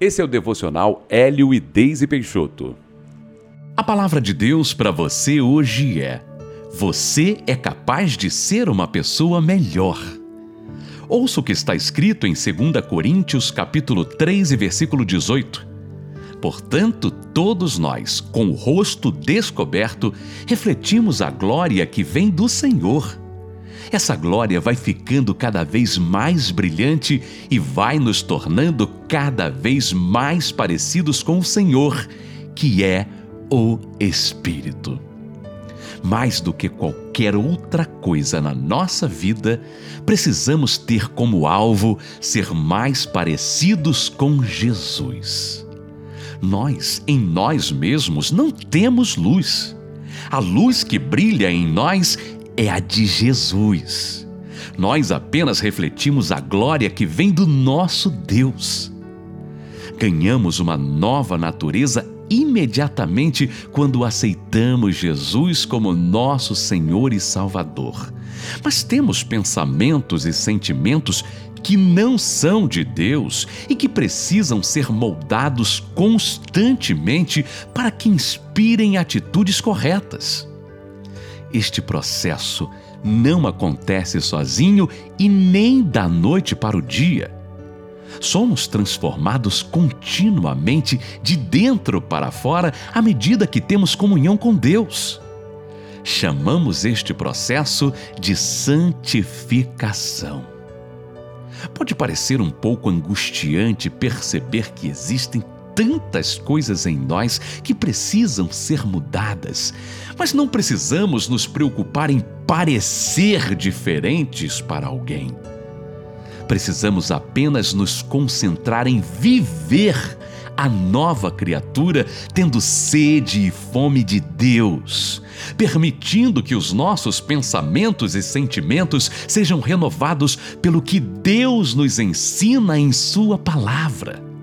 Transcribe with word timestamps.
Esse 0.00 0.20
é 0.20 0.24
o 0.24 0.28
devocional 0.28 1.06
Hélio 1.08 1.54
e 1.54 1.60
Deise 1.60 2.06
Peixoto. 2.06 2.74
A 3.76 3.82
palavra 3.82 4.20
de 4.20 4.34
Deus 4.34 4.74
para 4.74 4.90
você 4.90 5.40
hoje 5.40 6.00
é: 6.00 6.20
Você 6.72 7.38
é 7.46 7.54
capaz 7.54 8.16
de 8.16 8.28
ser 8.28 8.68
uma 8.68 8.88
pessoa 8.88 9.40
melhor. 9.40 10.00
Ouça 11.08 11.38
o 11.38 11.42
que 11.44 11.52
está 11.52 11.76
escrito 11.76 12.26
em 12.26 12.32
2 12.32 12.84
Coríntios 12.88 13.52
capítulo 13.52 14.04
3 14.04 14.50
e 14.50 14.56
versículo 14.56 15.04
18. 15.04 15.64
Portanto, 16.42 17.10
todos 17.10 17.78
nós, 17.78 18.20
com 18.20 18.48
o 18.48 18.52
rosto 18.52 19.12
descoberto, 19.12 20.12
refletimos 20.46 21.22
a 21.22 21.30
glória 21.30 21.86
que 21.86 22.02
vem 22.02 22.30
do 22.30 22.48
Senhor 22.48 23.23
essa 23.90 24.16
glória 24.16 24.60
vai 24.60 24.74
ficando 24.74 25.34
cada 25.34 25.64
vez 25.64 25.98
mais 25.98 26.50
brilhante 26.50 27.22
e 27.50 27.58
vai 27.58 27.98
nos 27.98 28.22
tornando 28.22 28.86
cada 29.08 29.50
vez 29.50 29.92
mais 29.92 30.50
parecidos 30.50 31.22
com 31.22 31.38
o 31.38 31.44
Senhor, 31.44 32.08
que 32.54 32.82
é 32.82 33.06
o 33.50 33.78
Espírito. 34.00 35.00
Mais 36.02 36.40
do 36.40 36.52
que 36.52 36.68
qualquer 36.68 37.34
outra 37.34 37.86
coisa 37.86 38.40
na 38.40 38.54
nossa 38.54 39.08
vida, 39.08 39.62
precisamos 40.04 40.76
ter 40.76 41.08
como 41.08 41.46
alvo 41.46 41.98
ser 42.20 42.52
mais 42.52 43.06
parecidos 43.06 44.08
com 44.08 44.42
Jesus. 44.44 45.64
Nós, 46.42 47.02
em 47.06 47.18
nós 47.18 47.72
mesmos, 47.72 48.30
não 48.30 48.50
temos 48.50 49.16
luz. 49.16 49.74
A 50.30 50.38
luz 50.38 50.84
que 50.84 50.98
brilha 50.98 51.50
em 51.50 51.66
nós 51.66 52.18
é 52.56 52.68
a 52.70 52.78
de 52.78 53.06
Jesus. 53.06 54.26
Nós 54.76 55.12
apenas 55.12 55.60
refletimos 55.60 56.32
a 56.32 56.40
glória 56.40 56.90
que 56.90 57.06
vem 57.06 57.30
do 57.30 57.46
nosso 57.46 58.10
Deus. 58.10 58.92
Ganhamos 59.98 60.58
uma 60.58 60.76
nova 60.76 61.38
natureza 61.38 62.08
imediatamente 62.28 63.48
quando 63.70 64.04
aceitamos 64.04 64.96
Jesus 64.96 65.64
como 65.64 65.92
nosso 65.92 66.54
Senhor 66.54 67.12
e 67.12 67.20
Salvador. 67.20 68.12
Mas 68.62 68.82
temos 68.82 69.22
pensamentos 69.22 70.26
e 70.26 70.32
sentimentos 70.32 71.24
que 71.62 71.76
não 71.76 72.18
são 72.18 72.68
de 72.68 72.84
Deus 72.84 73.46
e 73.68 73.74
que 73.74 73.88
precisam 73.88 74.62
ser 74.62 74.90
moldados 74.92 75.80
constantemente 75.94 77.44
para 77.72 77.90
que 77.90 78.08
inspirem 78.08 78.98
atitudes 78.98 79.60
corretas. 79.60 80.46
Este 81.54 81.80
processo 81.80 82.68
não 83.04 83.46
acontece 83.46 84.20
sozinho 84.20 84.88
e 85.16 85.28
nem 85.28 85.84
da 85.84 86.08
noite 86.08 86.56
para 86.56 86.76
o 86.76 86.82
dia. 86.82 87.32
Somos 88.20 88.66
transformados 88.66 89.62
continuamente 89.62 90.98
de 91.22 91.36
dentro 91.36 92.02
para 92.02 92.32
fora 92.32 92.74
à 92.92 93.00
medida 93.00 93.46
que 93.46 93.60
temos 93.60 93.94
comunhão 93.94 94.36
com 94.36 94.52
Deus. 94.52 95.20
Chamamos 96.02 96.84
este 96.84 97.14
processo 97.14 97.92
de 98.18 98.34
santificação. 98.34 100.44
Pode 101.72 101.94
parecer 101.94 102.40
um 102.40 102.50
pouco 102.50 102.90
angustiante 102.90 103.88
perceber 103.88 104.72
que 104.72 104.88
existem 104.88 105.40
tantas 105.74 106.38
coisas 106.38 106.86
em 106.86 106.96
nós 106.96 107.40
que 107.62 107.74
precisam 107.74 108.50
ser 108.50 108.86
mudadas, 108.86 109.74
mas 110.18 110.32
não 110.32 110.48
precisamos 110.48 111.28
nos 111.28 111.46
preocupar 111.46 112.10
em 112.10 112.24
parecer 112.46 113.54
diferentes 113.54 114.60
para 114.60 114.86
alguém. 114.86 115.34
Precisamos 116.46 117.10
apenas 117.10 117.72
nos 117.72 118.02
concentrar 118.02 118.86
em 118.86 119.00
viver 119.00 120.18
a 120.56 120.68
nova 120.68 121.30
criatura 121.30 122.06
tendo 122.32 122.60
sede 122.60 123.46
e 123.46 123.50
fome 123.50 124.04
de 124.04 124.20
Deus, 124.20 125.22
permitindo 125.56 126.42
que 126.42 126.54
os 126.54 126.72
nossos 126.72 127.20
pensamentos 127.20 128.14
e 128.14 128.22
sentimentos 128.22 129.10
sejam 129.26 129.60
renovados 129.60 130.36
pelo 130.60 130.80
que 130.80 131.00
Deus 131.00 131.74
nos 131.74 131.98
ensina 131.98 132.78
em 132.78 132.92
Sua 132.92 133.36
palavra. 133.36 134.33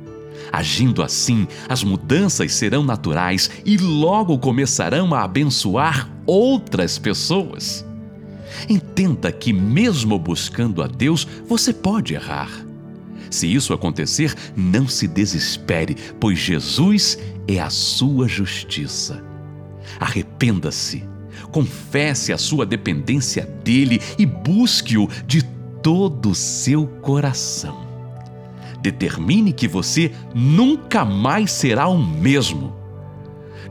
Agindo 0.51 1.01
assim, 1.01 1.47
as 1.69 1.83
mudanças 1.83 2.53
serão 2.53 2.83
naturais 2.83 3.49
e 3.65 3.77
logo 3.77 4.37
começarão 4.37 5.13
a 5.13 5.23
abençoar 5.23 6.09
outras 6.25 6.97
pessoas. 6.97 7.85
Entenda 8.67 9.31
que, 9.31 9.53
mesmo 9.53 10.19
buscando 10.19 10.83
a 10.83 10.87
Deus, 10.87 11.25
você 11.47 11.73
pode 11.73 12.13
errar. 12.13 12.51
Se 13.29 13.47
isso 13.47 13.73
acontecer, 13.73 14.35
não 14.55 14.87
se 14.87 15.07
desespere, 15.07 15.95
pois 16.19 16.37
Jesus 16.37 17.17
é 17.47 17.59
a 17.59 17.69
sua 17.69 18.27
justiça. 18.27 19.23
Arrependa-se, 19.99 21.03
confesse 21.51 22.33
a 22.33 22.37
sua 22.37 22.65
dependência 22.65 23.45
dele 23.63 24.01
e 24.19 24.25
busque-o 24.25 25.07
de 25.25 25.43
todo 25.81 26.31
o 26.31 26.35
seu 26.35 26.85
coração. 27.01 27.90
Determine 28.81 29.53
que 29.53 29.67
você 29.67 30.11
nunca 30.33 31.05
mais 31.05 31.51
será 31.51 31.87
o 31.87 31.97
mesmo. 31.97 32.75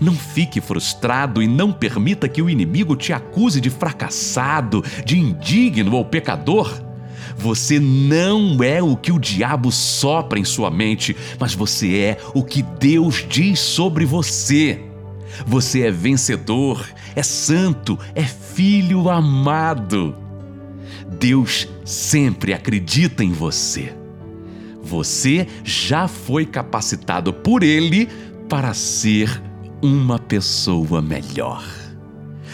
Não 0.00 0.15
fique 0.15 0.60
frustrado 0.60 1.43
e 1.43 1.47
não 1.47 1.72
permita 1.72 2.28
que 2.28 2.41
o 2.41 2.48
inimigo 2.48 2.97
te 2.97 3.12
acuse 3.12 3.60
de 3.60 3.69
fracassado, 3.69 4.82
de 5.04 5.19
indigno 5.19 5.94
ou 5.94 6.04
pecador. 6.04 6.72
Você 7.37 7.78
não 7.78 8.62
é 8.62 8.82
o 8.82 8.97
que 8.97 9.12
o 9.12 9.19
diabo 9.19 9.70
sopra 9.70 10.38
em 10.38 10.44
sua 10.44 10.70
mente, 10.70 11.16
mas 11.38 11.54
você 11.54 11.97
é 11.97 12.19
o 12.34 12.43
que 12.43 12.62
Deus 12.62 13.26
diz 13.28 13.59
sobre 13.60 14.04
você. 14.04 14.81
Você 15.47 15.82
é 15.82 15.91
vencedor, 15.91 16.87
é 17.15 17.22
santo, 17.22 17.99
é 18.15 18.25
filho 18.25 19.09
amado. 19.09 20.15
Deus 21.19 21.69
sempre 21.84 22.53
acredita 22.53 23.22
em 23.22 23.32
você. 23.32 24.00
Você 24.90 25.46
já 25.62 26.08
foi 26.08 26.44
capacitado 26.44 27.32
por 27.32 27.62
Ele 27.62 28.08
para 28.48 28.74
ser 28.74 29.40
uma 29.80 30.18
pessoa 30.18 31.00
melhor. 31.00 31.64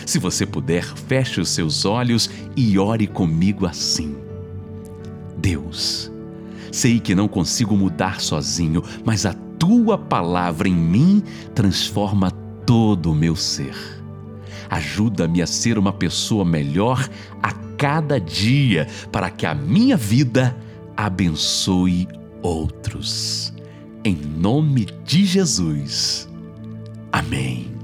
Se 0.04 0.18
você 0.18 0.44
puder, 0.44 0.84
feche 0.84 1.40
os 1.40 1.48
seus 1.48 1.86
olhos 1.86 2.28
e 2.54 2.78
ore 2.78 3.06
comigo 3.06 3.64
assim. 3.64 4.14
Deus, 5.38 6.12
sei 6.70 7.00
que 7.00 7.14
não 7.14 7.26
consigo 7.26 7.74
mudar 7.74 8.20
sozinho, 8.20 8.82
mas 9.02 9.24
a 9.24 9.32
tua 9.58 9.96
palavra 9.96 10.68
em 10.68 10.76
mim 10.76 11.22
transforma 11.54 12.30
todo 12.66 13.12
o 13.12 13.14
meu 13.14 13.34
ser. 13.34 13.74
Ajuda-me 14.68 15.40
a 15.40 15.46
ser 15.46 15.78
uma 15.78 15.92
pessoa 15.92 16.44
melhor 16.44 17.08
a 17.42 17.50
cada 17.78 18.20
dia, 18.20 18.86
para 19.10 19.30
que 19.30 19.46
a 19.46 19.54
minha 19.54 19.96
vida 19.96 20.54
abençoe 20.94 22.06
outros. 22.42 23.52
Em 24.04 24.14
nome 24.14 24.86
de 25.04 25.24
Jesus. 25.24 26.28
Amém. 27.12 27.75